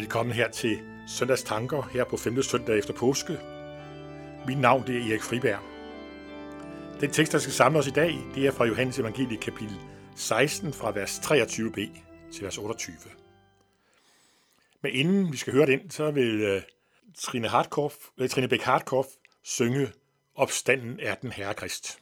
Velkommen 0.00 0.34
her 0.34 0.50
til 0.50 0.78
Søndags 1.06 1.42
Tanker 1.42 1.82
her 1.92 2.04
på 2.04 2.16
5. 2.16 2.42
søndag 2.42 2.78
efter 2.78 2.94
påske. 2.94 3.38
Mit 4.46 4.58
navn 4.58 4.86
det 4.86 4.96
er 4.96 5.10
Erik 5.10 5.22
Friberg. 5.22 5.60
Den 7.00 7.10
tekst, 7.10 7.32
der 7.32 7.38
skal 7.38 7.52
samle 7.52 7.78
os 7.78 7.86
i 7.86 7.90
dag, 7.90 8.18
det 8.34 8.46
er 8.46 8.50
fra 8.50 8.64
Johannes 8.64 8.98
Evangelie 8.98 9.38
kapitel 9.38 9.76
16 10.16 10.72
fra 10.72 10.90
vers 10.90 11.18
23b 11.18 11.80
til 12.32 12.44
vers 12.44 12.58
28. 12.58 12.96
Men 14.82 14.92
inden 14.92 15.32
vi 15.32 15.36
skal 15.36 15.52
høre 15.52 15.66
den, 15.66 15.90
så 15.90 16.10
vil 16.10 16.40
øh, 16.40 16.62
Trine, 17.18 17.48
Hartkopf, 17.48 17.96
øh, 18.18 18.28
Trine 18.28 18.48
Bæk 18.48 18.62
Hartkopf 18.62 19.08
synge 19.44 19.92
Opstanden 20.34 21.00
er 21.00 21.14
den 21.14 21.32
Herre 21.32 21.54
Krist. 21.54 21.98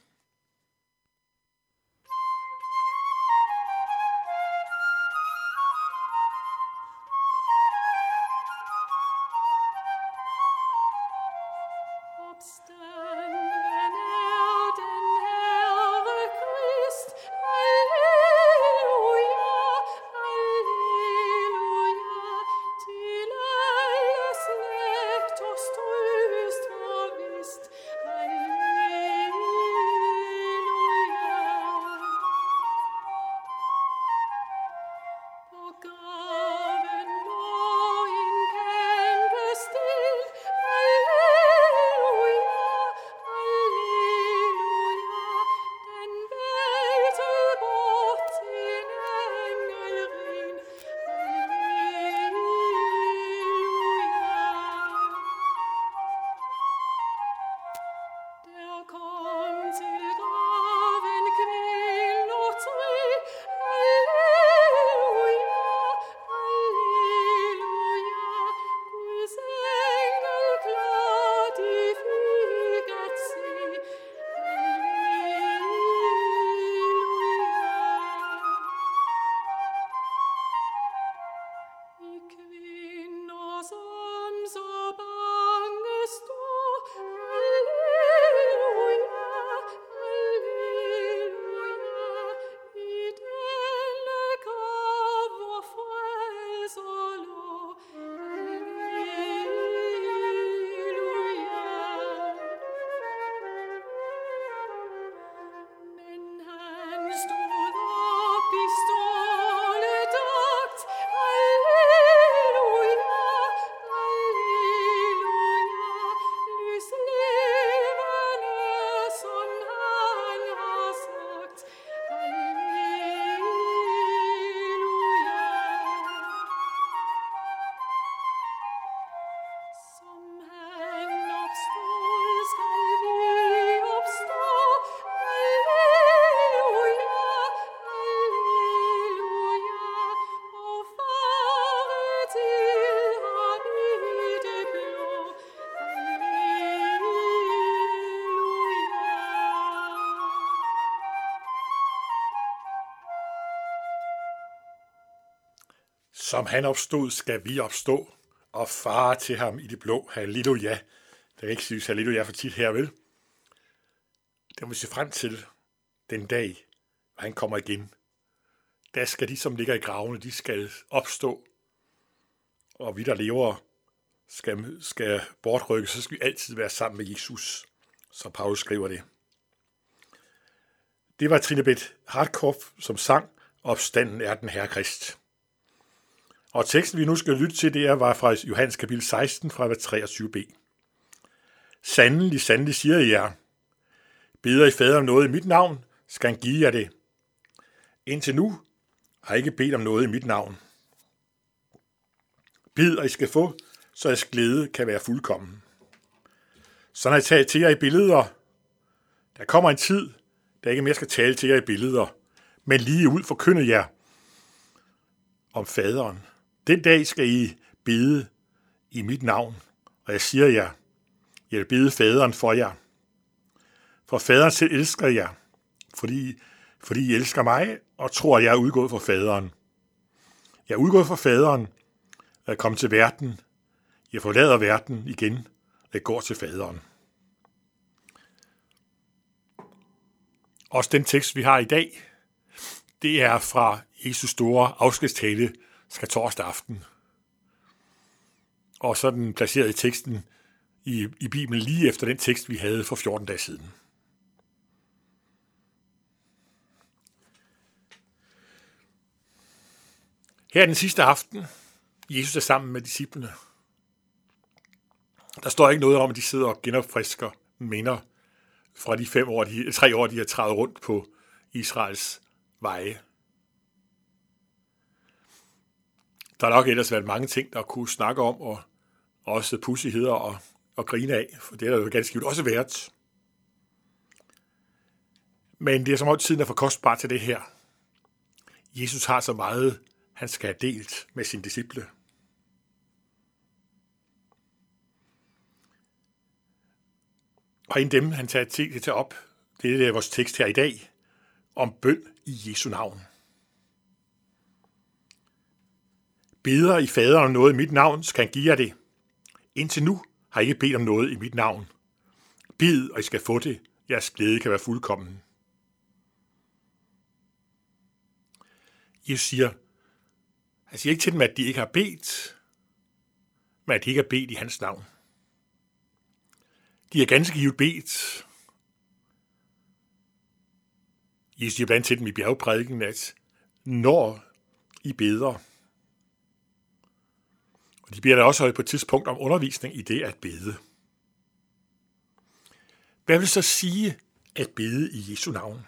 Som 156.29 156.45
han 156.45 156.65
opstod, 156.65 157.11
skal 157.11 157.45
vi 157.45 157.59
opstå, 157.59 158.13
og 158.51 158.69
fare 158.69 159.15
til 159.15 159.37
ham 159.37 159.59
i 159.59 159.67
det 159.67 159.79
blå. 159.79 160.09
Halleluja. 160.11 160.79
Det 161.35 161.45
er 161.45 161.49
ikke 161.49 161.63
synes 161.63 161.87
halleluja 161.87 162.23
for 162.23 162.31
tit 162.31 162.53
her, 162.53 162.69
vel? 162.69 162.91
Det 164.55 164.61
må 164.61 164.69
vi 164.69 164.75
se 164.75 164.87
frem 164.87 165.11
til 165.11 165.45
den 166.09 166.25
dag, 166.25 166.65
hvor 167.13 167.21
han 167.21 167.33
kommer 167.33 167.57
igen. 167.57 167.93
Der 168.93 169.05
skal 169.05 169.27
de, 169.27 169.37
som 169.37 169.55
ligger 169.55 169.73
i 169.73 169.77
gravene, 169.79 170.19
de 170.19 170.31
skal 170.31 170.71
opstå. 170.89 171.43
Og 172.75 172.97
vi, 172.97 173.03
der 173.03 173.15
lever, 173.15 173.63
skal, 174.27 174.77
skal 174.81 175.21
bortrykkes, 175.41 175.89
så 175.89 176.01
skal 176.01 176.17
vi 176.17 176.25
altid 176.25 176.55
være 176.55 176.69
sammen 176.69 176.97
med 176.97 177.05
Jesus, 177.05 177.65
som 178.11 178.31
Paulus 178.31 178.59
skriver 178.59 178.87
det. 178.87 179.03
Det 181.19 181.29
var 181.29 181.37
Trine 181.37 181.63
Beth 181.63 181.85
som 182.79 182.97
sang, 182.97 183.29
Opstanden 183.63 184.21
er 184.21 184.35
den 184.35 184.49
herre 184.49 184.67
Krist. 184.67 185.18
Og 186.53 186.65
teksten, 186.67 186.99
vi 186.99 187.05
nu 187.05 187.15
skal 187.15 187.33
lytte 187.33 187.55
til, 187.55 187.73
det 187.73 187.87
er, 187.87 187.93
var 187.93 188.13
fra 188.13 188.35
Johannes 188.43 188.75
kapitel 188.75 189.03
16, 189.03 189.51
fra 189.51 189.67
23b. 189.67 190.55
Sandelig, 191.83 192.41
sandelig 192.41 192.75
siger 192.75 192.97
jeg 192.97 193.09
jer, 193.09 193.31
beder 194.41 194.65
I 194.65 194.71
fader 194.71 194.97
om 194.97 195.05
noget 195.05 195.27
i 195.27 195.31
mit 195.31 195.45
navn, 195.45 195.85
skal 196.07 196.29
han 196.29 196.39
give 196.39 196.61
jer 196.61 196.71
det. 196.71 196.89
Indtil 198.05 198.35
nu 198.35 198.61
har 199.23 199.35
I 199.35 199.37
ikke 199.37 199.51
bedt 199.51 199.75
om 199.75 199.81
noget 199.81 200.03
i 200.03 200.07
mit 200.07 200.25
navn. 200.25 200.57
Bid, 202.75 202.97
og 202.97 203.05
I 203.05 203.09
skal 203.09 203.27
få, 203.27 203.57
så 203.93 204.09
jeres 204.09 204.25
glæde 204.25 204.67
kan 204.67 204.87
være 204.87 204.99
fuldkommen. 204.99 205.63
Så 206.93 207.09
når 207.09 207.15
jeg 207.15 207.23
taler 207.23 207.45
til 207.45 207.61
jer 207.61 207.69
i 207.69 207.75
billeder, 207.75 208.23
der 209.37 209.45
kommer 209.45 209.69
en 209.69 209.77
tid, 209.77 210.09
der 210.63 210.69
ikke 210.69 210.81
mere 210.81 210.93
skal 210.93 211.07
tale 211.07 211.35
til 211.35 211.49
jer 211.49 211.55
i 211.55 211.65
billeder, 211.65 212.15
men 212.65 212.81
lige 212.81 213.09
ud 213.09 213.23
forkynde 213.23 213.67
jer 213.67 213.85
om 215.53 215.65
faderen. 215.65 216.25
Den 216.69 216.81
dag 216.81 217.07
skal 217.07 217.29
I 217.29 217.57
bede 217.83 218.27
i 218.91 219.01
mit 219.01 219.23
navn, 219.23 219.55
og 220.05 220.13
jeg 220.13 220.21
siger 220.21 220.47
jer, 220.47 220.69
jeg 221.51 221.59
vil 221.59 221.65
bede 221.65 221.91
faderen 221.91 222.33
for 222.33 222.53
jer. 222.53 222.71
For 224.05 224.17
faderen 224.17 224.51
selv 224.51 224.73
elsker 224.73 225.07
jer, 225.07 225.29
fordi, 225.95 226.33
fordi 226.79 227.11
I 227.11 227.15
elsker 227.15 227.43
mig 227.43 227.77
og 227.97 228.11
tror, 228.11 228.37
at 228.37 228.43
jeg 228.43 228.51
er 228.51 228.55
udgået 228.55 228.89
fra 228.89 228.97
faderen. 228.97 229.51
Jeg 230.69 230.75
er 230.75 230.79
udgået 230.79 231.07
fra 231.07 231.15
faderen, 231.15 231.67
og 232.45 232.57
jeg 232.63 232.77
til 232.77 232.91
verden. 232.91 233.39
Jeg 234.13 234.21
forlader 234.21 234.57
verden 234.57 235.03
igen, 235.07 235.33
og 235.83 235.89
jeg 235.93 236.03
går 236.03 236.21
til 236.21 236.35
faderen. 236.35 236.81
Også 240.69 240.89
den 240.91 241.03
tekst, 241.03 241.35
vi 241.35 241.41
har 241.41 241.59
i 241.59 241.65
dag, 241.65 242.03
det 243.01 243.21
er 243.21 243.39
fra 243.39 243.79
Jesus 244.05 244.29
store 244.29 244.73
afskedstale 244.79 245.53
skal 245.89 246.07
torsdag 246.07 246.45
aften. 246.45 246.83
Og 248.79 248.97
så 248.97 249.11
den 249.11 249.33
placeret 249.33 249.69
i 249.69 249.73
teksten 249.73 250.23
i, 250.85 251.07
i 251.19 251.27
Bibelen 251.27 251.61
lige 251.61 251.89
efter 251.89 252.07
den 252.07 252.17
tekst, 252.17 252.49
vi 252.49 252.57
havde 252.57 252.83
for 252.83 252.95
14 252.95 253.27
dage 253.27 253.39
siden. 253.39 253.71
Her 260.53 260.65
den 260.65 260.75
sidste 260.75 261.03
aften. 261.03 261.45
Jesus 262.09 262.35
er 262.35 262.39
sammen 262.39 262.73
med 262.73 262.81
disciplene. 262.81 263.33
Der 265.43 265.49
står 265.49 265.69
ikke 265.69 265.81
noget 265.81 265.97
om, 265.97 266.09
at 266.09 266.15
de 266.15 266.21
sidder 266.21 266.47
og 266.47 266.61
genopfrisker 266.61 267.31
minder 267.57 267.97
fra 268.75 268.95
de 268.95 269.05
fem 269.05 269.29
år, 269.29 269.43
de, 269.43 269.71
tre 269.71 269.95
år, 269.95 270.07
de 270.07 270.17
har 270.17 270.25
trædet 270.25 270.57
rundt 270.57 270.81
på 270.81 271.07
Israels 271.53 272.21
veje. 272.59 272.99
Der 276.39 276.47
har 276.47 276.55
nok 276.55 276.67
ellers 276.67 276.91
været 276.91 277.05
mange 277.05 277.27
ting, 277.27 277.53
der 277.53 277.61
kunne 277.61 277.89
snakke 277.89 278.21
om, 278.21 278.41
og 278.41 278.61
også 279.25 279.57
pussigheder 279.61 280.11
og, 280.11 280.37
og 280.75 280.85
grine 280.85 281.13
af, 281.13 281.37
for 281.39 281.55
det 281.55 281.67
har 281.67 281.77
jo 281.77 281.89
ganske 281.91 282.13
givet 282.13 282.25
også 282.25 282.43
været. 282.43 282.89
Men 285.59 285.85
det 285.85 285.93
er 285.93 285.97
som 285.97 286.07
om 286.07 286.17
tiden 286.17 286.41
er 286.41 286.45
for 286.45 286.53
kostbar 286.53 286.95
til 286.95 287.09
det 287.09 287.19
her. 287.19 287.41
Jesus 288.75 289.05
har 289.05 289.19
så 289.19 289.33
meget, 289.33 289.79
han 290.13 290.27
skal 290.27 290.47
have 290.47 290.57
delt 290.61 291.07
med 291.13 291.23
sine 291.23 291.43
disciple. 291.43 291.85
Og 297.69 297.81
en 297.81 297.91
dem, 297.91 298.11
han 298.11 298.27
tager 298.27 298.45
til, 298.45 298.81
til 298.81 298.93
op, 298.93 299.13
det 299.61 299.87
er 299.87 299.91
vores 299.91 300.09
tekst 300.09 300.37
her 300.37 300.45
i 300.45 300.53
dag, 300.53 300.91
om 301.55 301.73
bøn 301.81 302.03
i 302.25 302.41
Jesu 302.45 302.69
navn. 302.69 303.01
Beder 306.49 306.77
i 306.77 306.87
faderen 306.87 307.33
noget 307.33 307.53
i 307.53 307.55
mit 307.55 307.71
navn, 307.71 308.03
skal 308.03 308.25
han 308.25 308.33
give 308.33 308.45
jer 308.45 308.55
det. 308.55 308.73
Indtil 309.55 309.83
nu 309.83 310.03
har 310.29 310.41
I 310.41 310.43
ikke 310.43 310.59
bedt 310.59 310.75
om 310.75 310.81
noget 310.81 311.11
i 311.11 311.15
mit 311.15 311.35
navn. 311.35 311.65
Bid, 312.57 312.89
og 312.89 312.99
I 312.99 313.03
skal 313.03 313.19
få 313.19 313.39
det. 313.39 313.61
Jeres 313.89 314.09
glæde 314.09 314.39
kan 314.39 314.51
være 314.51 314.59
fuldkommen. 314.59 315.21
Jesus 319.09 319.25
siger, 319.25 319.51
han 320.65 320.79
siger 320.79 320.91
ikke 320.91 321.01
til 321.01 321.13
dem, 321.13 321.21
at 321.21 321.37
de 321.37 321.43
ikke 321.43 321.59
har 321.59 321.69
bedt, 321.73 322.37
men 323.65 323.75
at 323.75 323.85
de 323.85 323.89
ikke 323.89 324.01
har 324.01 324.09
bedt 324.09 324.31
i 324.31 324.35
hans 324.35 324.61
navn. 324.61 324.83
De 326.93 327.01
er 327.01 327.05
ganske 327.05 327.39
givet 327.39 327.57
bedt. 327.57 328.25
Jesus 331.37 331.55
siger 331.55 331.67
blandt 331.67 331.85
til 331.85 331.99
dem 331.99 332.07
i 332.07 332.11
bjergprædiken, 332.11 332.81
at 332.81 333.15
når 333.65 334.23
I 334.83 334.93
beder, 334.93 335.48
og 337.89 337.95
de 337.95 338.01
bliver 338.01 338.15
da 338.15 338.23
også 338.23 338.51
på 338.51 338.61
et 338.61 338.67
tidspunkt 338.67 339.07
om 339.07 339.17
undervisning 339.19 339.77
i 339.77 339.81
det 339.81 340.03
at 340.03 340.15
bede. 340.15 340.55
Hvad 343.05 343.19
vil 343.19 343.27
så 343.27 343.41
sige 343.41 343.97
at 344.35 344.49
bede 344.49 344.91
i 344.91 345.11
Jesu 345.11 345.31
navn? 345.31 345.65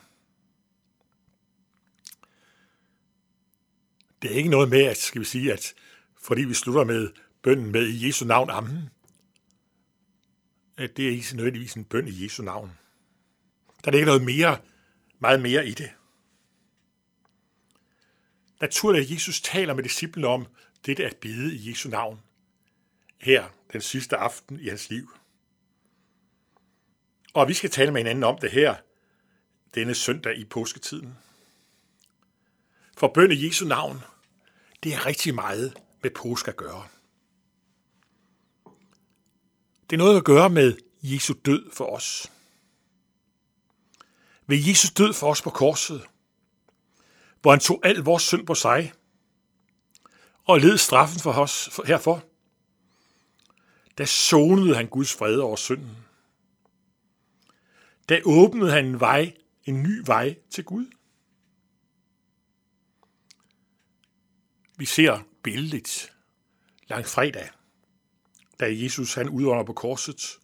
Det 4.21 4.31
er 4.31 4.35
ikke 4.35 4.50
noget 4.50 4.69
med, 4.69 4.83
at, 4.83 4.97
skal 4.97 5.21
vi 5.21 5.25
sige, 5.25 5.53
at 5.53 5.73
fordi 6.21 6.41
vi 6.41 6.53
slutter 6.53 6.83
med 6.83 7.09
bønnen 7.41 7.71
med 7.71 7.88
i 7.88 8.07
Jesu 8.07 8.25
navn, 8.25 8.50
amen, 8.50 8.89
at 10.77 10.97
det 10.97 11.07
er 11.07 11.12
ikke 11.12 11.35
nødvendigvis 11.35 11.74
en 11.74 11.85
bøn 11.85 12.07
i 12.07 12.24
Jesu 12.24 12.44
navn. 12.44 12.71
Der 13.85 13.91
er 13.91 13.95
ikke 13.95 14.06
noget 14.06 14.24
mere, 14.24 14.57
meget 15.19 15.41
mere 15.41 15.67
i 15.67 15.71
det. 15.71 15.89
Naturligt, 18.62 19.06
at 19.06 19.12
Jesus 19.12 19.42
taler 19.42 19.74
med 19.74 19.84
disciplene 19.84 20.28
om 20.28 20.48
det 20.86 21.00
at 21.00 21.18
bede 21.18 21.56
i 21.56 21.69
Jesu 21.69 21.90
navn. 21.90 22.22
Her, 23.18 23.50
den 23.74 23.81
sidste 23.81 24.18
aften 24.18 24.60
i 24.60 24.69
hans 24.69 24.90
liv. 24.90 25.12
Og 27.34 27.48
vi 27.48 27.54
skal 27.54 27.69
tale 27.69 27.92
med 27.92 28.00
hinanden 28.02 28.24
om 28.24 28.38
det 28.38 28.52
her, 28.52 28.75
denne 29.75 29.96
søndag 29.96 30.38
i 30.38 30.46
påsketiden. 30.46 31.18
For 32.98 33.12
bøn 33.13 33.31
i 33.31 33.48
Jesu 33.48 33.66
navn, 33.66 34.02
det 34.84 34.94
er 34.94 35.06
rigtig 35.06 35.36
meget 35.36 35.78
med 36.02 36.12
påske 36.12 36.52
at 36.52 36.58
gøre. 36.58 36.88
Det 39.90 39.96
er 39.96 39.98
noget 39.98 40.18
at 40.18 40.25
gøre 40.25 40.50
med 40.50 40.78
Jesu 41.02 41.34
død 41.46 41.72
for 41.74 41.86
os. 41.86 42.31
Ved 44.48 44.58
Jesus 44.58 44.92
død 44.92 45.13
for 45.13 45.31
os 45.31 45.42
på 45.42 45.50
korset, 45.50 46.08
hvor 47.41 47.51
han 47.51 47.59
tog 47.59 47.81
al 47.83 47.95
vores 47.95 48.23
synd 48.23 48.45
på 48.45 48.55
sig 48.55 48.93
og 50.43 50.59
led 50.59 50.77
straffen 50.77 51.19
for 51.19 51.31
os 51.31 51.79
herfor, 51.85 52.23
Da 53.97 54.05
sonede 54.05 54.75
han 54.75 54.88
Guds 54.88 55.13
fred 55.13 55.38
over 55.38 55.55
synden. 55.55 55.97
Da 58.09 58.21
åbnede 58.25 58.71
han 58.71 58.85
en 58.85 58.99
vej, 58.99 59.33
en 59.65 59.83
ny 59.83 60.01
vej 60.05 60.35
til 60.49 60.63
Gud. 60.63 60.85
Vi 64.77 64.85
ser 64.85 65.19
billedligt 65.43 66.13
langt 66.88 67.07
fredag, 67.07 67.49
da 68.59 68.65
Jesus 68.69 69.13
han 69.13 69.29
udånder 69.29 69.63
på 69.63 69.73
korset. 69.73 70.39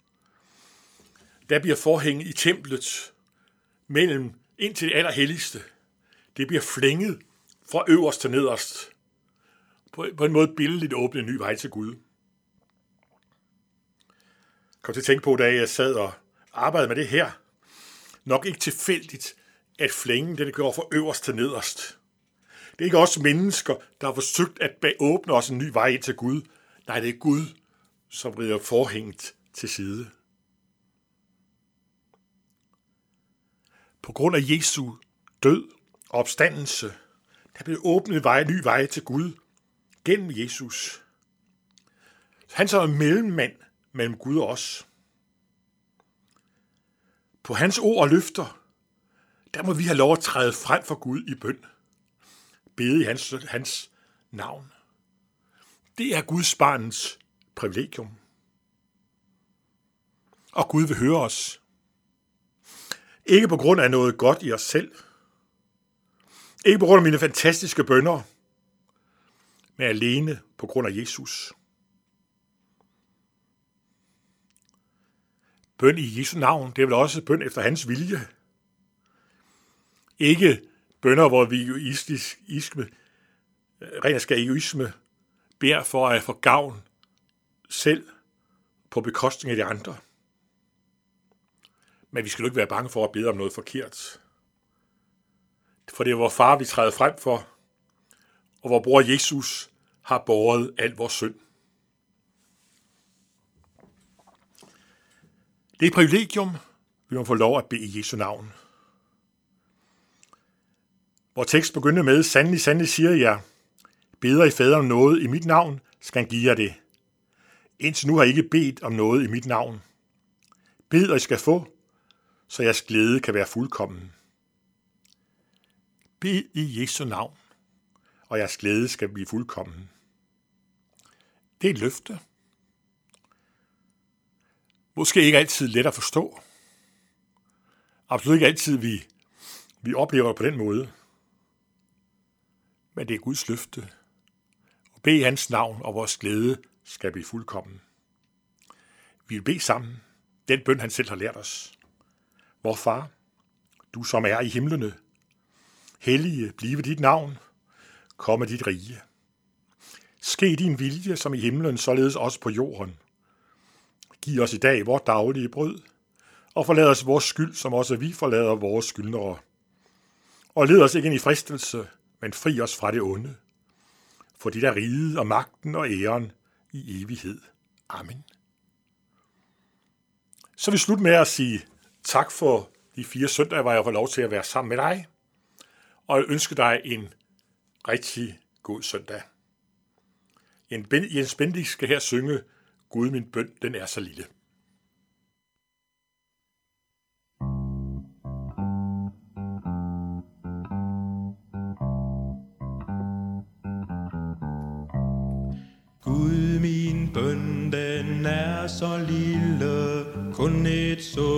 Der 1.50 1.60
bliver 1.60 1.76
forhænget 1.76 2.28
i 2.28 2.34
templet 2.34 3.14
mellem 3.88 4.34
ind 4.58 4.76
til 4.76 4.88
det 4.88 4.96
allerhelligste. 4.96 5.64
Det 6.38 6.48
bliver 6.48 6.62
flænget 6.62 7.20
fra 7.72 7.84
øverst 7.88 8.22
til 8.22 8.32
nederst. 8.32 8.90
På, 9.94 10.06
på 10.18 10.26
en 10.26 10.32
måde 10.32 10.54
billedligt 10.58 10.94
åbne 10.94 11.20
en 11.20 11.26
ny 11.26 11.36
vej 11.38 11.56
til 11.56 11.70
Gud. 11.70 11.96
Kom 14.82 14.94
til 14.94 15.02
at 15.02 15.06
tænke 15.06 15.24
på, 15.24 15.36
da 15.36 15.56
jeg 15.56 15.70
sad 15.70 15.94
og 15.94 16.14
arbejdede 16.54 16.88
med 16.88 16.96
det 16.96 17.08
her. 17.08 17.32
Nok 18.26 18.46
ikke 18.46 18.60
tilfældigt, 18.60 19.36
at 19.80 19.92
flængen 19.92 20.38
den 20.38 20.52
går 20.52 20.74
fra 20.74 20.84
øverst 20.92 21.24
til 21.24 21.36
nederst. 21.36 22.00
Det 22.72 22.82
er 22.82 22.86
ikke 22.86 22.98
os 22.98 23.20
mennesker, 23.20 23.76
der 24.02 24.08
har 24.08 24.14
forsøgt 24.14 24.60
at 24.62 24.96
åbne 25.00 25.34
os 25.34 25.50
en 25.50 25.58
ny 25.58 25.70
vej 25.74 25.88
ind 25.88 26.04
til 26.04 26.16
Gud. 26.16 26.42
Nej, 26.88 27.00
det 27.00 27.10
er 27.10 27.18
Gud, 27.18 27.42
som 28.10 28.32
rider 28.34 28.60
forhængt 28.60 29.36
til 29.54 29.70
side. 29.70 30.10
På 34.02 34.12
grund 34.12 34.36
af 34.36 34.42
Jesu 34.44 34.92
død 35.44 35.77
opstandelse, 36.18 36.94
der 37.58 37.64
blev 37.64 37.82
åbnet 37.84 38.24
vej, 38.24 38.44
ny 38.44 38.64
vej 38.64 38.86
til 38.86 39.04
Gud 39.04 39.32
gennem 40.06 40.32
Jesus. 40.32 41.04
Han 42.52 42.68
som 42.68 42.90
er 42.90 42.96
mellemmand 42.96 43.54
mellem 43.92 44.18
Gud 44.18 44.38
og 44.38 44.48
os. 44.48 44.88
På 47.44 47.54
hans 47.54 47.78
ord 47.78 48.02
og 48.04 48.10
løfter, 48.10 48.62
der 49.54 49.64
må 49.64 49.74
vi 49.74 49.84
have 49.84 49.98
lov 49.98 50.14
at 50.14 50.20
træde 50.20 50.54
frem 50.54 50.84
for 50.84 50.96
Gud 50.96 51.24
i 51.28 51.36
bøn. 51.36 51.66
Bede 52.76 53.02
i 53.02 53.04
hans, 53.04 53.36
hans 53.48 53.92
navn. 54.32 54.72
Det 55.98 56.16
er 56.16 56.22
Guds 56.22 56.56
barnens 56.56 57.20
privilegium. 57.56 58.10
Og 60.52 60.70
Gud 60.70 60.88
vil 60.88 60.98
høre 60.98 61.22
os. 61.22 61.62
Ikke 63.26 63.48
på 63.48 63.58
grund 63.58 63.82
af 63.82 63.92
noget 63.92 64.18
godt 64.18 64.44
i 64.44 64.52
os 64.52 64.62
selv. 64.62 64.92
Ikke 66.66 66.80
på 66.80 66.86
grund 66.86 67.00
af 67.00 67.04
mine 67.04 67.20
fantastiske 67.20 67.84
bønder, 67.84 68.22
men 69.78 69.88
alene 69.88 70.42
på 70.58 70.68
grund 70.68 70.88
af 70.88 70.92
Jesus. 70.92 71.54
Bøn 75.78 75.98
i 75.98 76.20
Jesu 76.20 76.40
navn, 76.40 76.74
det 76.76 76.82
er 76.82 76.86
vel 76.86 76.94
også 76.94 77.22
bøn 77.22 77.42
efter 77.42 77.62
hans 77.62 77.88
vilje. 77.88 78.28
Ikke 80.20 80.62
bønder, 81.02 81.28
hvor 81.28 81.46
vi 81.46 81.64
egoistisk, 81.64 82.40
isme, 82.48 82.90
rent 83.82 84.22
skal 84.22 84.44
egoisme, 84.44 84.94
beder 85.60 85.84
for 85.84 86.08
at 86.08 86.24
få 86.24 86.34
gavn 86.34 86.84
selv 87.70 88.08
på 88.90 89.02
bekostning 89.02 89.52
af 89.52 89.56
de 89.56 89.64
andre. 89.64 89.98
Men 92.12 92.24
vi 92.24 92.30
skal 92.30 92.44
jo 92.44 92.48
ikke 92.48 92.58
være 92.58 92.68
bange 92.68 92.90
for 92.90 93.06
at 93.06 93.12
bede 93.12 93.28
om 93.28 93.38
noget 93.38 93.54
forkert. 93.54 94.22
For 95.94 96.04
det 96.04 96.12
er 96.12 96.16
vores 96.16 96.34
far, 96.34 96.58
vi 96.58 96.66
træder 96.66 96.92
frem 96.92 97.18
for, 97.18 97.48
og 98.62 98.70
vor 98.70 98.80
bror 98.80 99.02
Jesus 99.02 99.70
har 100.02 100.24
båret 100.26 100.74
al 100.78 100.96
vores 100.96 101.14
synd. 101.14 101.36
Det 105.80 105.86
er 105.86 105.88
et 105.88 105.94
privilegium, 105.94 106.52
vi 107.10 107.16
må 107.16 107.24
få 107.24 107.34
lov 107.34 107.58
at 107.58 107.66
bede 107.66 107.82
i 107.82 107.98
Jesu 107.98 108.18
navn. 108.18 108.54
Hvor 111.34 111.44
tekst 111.44 111.74
begynder 111.74 112.04
med, 112.04 112.24
sandelig, 112.24 112.62
sandelig 112.62 112.90
siger 112.90 113.12
jeg, 113.12 113.42
beder 114.20 114.46
I 114.46 114.52
fader 114.52 114.78
om 114.78 114.86
noget 114.86 115.22
i 115.22 115.28
mit 115.28 115.46
navn, 115.46 115.80
skal 116.02 116.22
han 116.22 116.30
give 116.30 116.50
jer 116.50 116.56
det. 116.56 116.74
Indtil 117.80 118.08
nu 118.08 118.18
har 118.18 118.24
I 118.24 118.28
ikke 118.28 118.44
bedt 118.44 118.84
om 118.84 118.94
noget 118.94 119.24
i 119.24 119.28
mit 119.28 119.46
navn. 119.46 119.82
Bed, 120.90 121.10
og 121.10 121.18
I 121.18 121.20
skal 121.20 121.38
få, 121.38 121.68
så 122.48 122.64
jeres 122.64 122.82
glæde 122.82 123.20
kan 123.20 123.34
være 123.34 123.46
fuldkommen. 123.46 124.14
Bed 126.20 126.44
i 126.54 126.82
Jesu 126.82 127.06
navn, 127.06 127.38
og 128.30 128.40
jeres 128.40 128.58
glæde 128.58 128.88
skal 128.88 129.10
blive 129.10 129.28
fuldkommen. 129.28 129.90
Det 131.62 131.68
er 131.68 131.74
et 131.74 131.80
løfte. 131.80 132.20
Måske 134.96 135.22
ikke 135.22 135.38
altid 135.38 135.68
let 135.68 135.86
at 135.86 135.94
forstå. 135.94 136.40
Absolut 138.10 138.36
ikke 138.36 138.48
altid, 138.48 138.78
vi, 138.78 139.08
vi 139.82 139.94
oplever 139.94 140.28
det 140.28 140.36
på 140.36 140.44
den 140.44 140.58
måde. 140.58 140.92
Men 142.94 143.08
det 143.08 143.16
er 143.16 143.20
Guds 143.20 143.50
løfte. 143.50 143.90
Og 144.94 145.02
bed 145.02 145.14
i 145.14 145.22
hans 145.22 145.50
navn, 145.50 145.82
og 145.82 145.94
vores 145.94 146.18
glæde 146.18 146.62
skal 146.84 147.12
blive 147.12 147.26
fuldkommen. 147.26 147.82
Vi 149.28 149.36
vil 149.36 149.44
bede 149.44 149.60
sammen 149.60 150.02
den 150.48 150.64
bøn, 150.66 150.80
han 150.80 150.90
selv 150.90 151.10
har 151.10 151.16
lært 151.16 151.38
os. 151.38 151.80
Vor 152.64 152.76
far, 152.76 153.10
du 153.94 154.04
som 154.04 154.26
er 154.26 154.40
i 154.40 154.48
himlene, 154.48 154.94
hellige 155.98 156.54
blive 156.58 156.82
dit 156.82 157.00
navn, 157.00 157.38
komme 158.18 158.46
dit 158.46 158.68
rige. 158.68 159.02
Ske 160.22 160.56
din 160.56 160.80
vilje 160.80 161.16
som 161.16 161.34
i 161.34 161.40
himlen, 161.40 161.78
således 161.78 162.16
også 162.16 162.40
på 162.40 162.50
jorden. 162.50 163.00
Giv 164.22 164.42
os 164.42 164.54
i 164.54 164.58
dag 164.58 164.86
vores 164.86 165.04
daglige 165.06 165.50
brød, 165.50 165.80
og 166.56 166.66
forlad 166.66 166.86
os 166.86 167.06
vores 167.06 167.24
skyld, 167.24 167.54
som 167.54 167.74
også 167.74 167.96
vi 167.96 168.14
forlader 168.14 168.56
vores 168.56 168.86
skyldnere. 168.86 169.38
Og 170.56 170.68
led 170.68 170.82
os 170.82 170.96
ikke 170.96 171.06
ind 171.06 171.16
i 171.16 171.20
fristelse, 171.20 171.88
men 172.22 172.34
fri 172.34 172.62
os 172.62 172.76
fra 172.76 172.92
det 172.92 173.02
onde. 173.02 173.36
For 174.40 174.50
dit 174.50 174.64
er 174.64 174.76
riget 174.76 175.20
og 175.20 175.28
magten 175.28 175.76
og 175.76 175.92
æren 175.92 176.32
i 176.72 177.02
evighed. 177.02 177.42
Amen. 177.90 178.24
Så 180.58 180.72
vi 180.72 180.78
slut 180.78 181.00
med 181.00 181.12
at 181.12 181.28
sige 181.28 181.66
tak 182.04 182.32
for 182.32 182.70
de 182.96 183.06
fire 183.06 183.28
søndage, 183.28 183.62
hvor 183.62 183.72
jeg 183.72 183.84
får 183.84 183.92
lov 183.92 184.10
til 184.10 184.22
at 184.22 184.32
være 184.32 184.44
sammen 184.44 184.70
med 184.70 184.78
dig, 184.78 185.06
og 186.08 186.18
jeg 186.18 186.26
ønsker 186.30 186.56
dig 186.56 186.82
en 186.86 187.14
rigtig 187.88 188.40
god 188.64 188.82
søndag. 188.82 189.22
Jens 191.16 191.36
Bendik 191.36 191.66
skal 191.66 191.88
her 191.88 192.00
synge 192.00 192.40
Gud 192.90 193.12
min 193.12 193.32
bøn, 193.32 193.52
den 193.62 193.76
er 193.76 193.86
så 193.86 194.00
lille. 194.00 194.24
Gud 206.02 206.60
min 206.60 207.14
bøn, 207.14 207.72
den 207.72 208.26
er 208.26 208.68
så 208.68 208.98
lille, 208.98 210.06
kun 210.34 210.66
et 210.66 211.04
så 211.04 211.37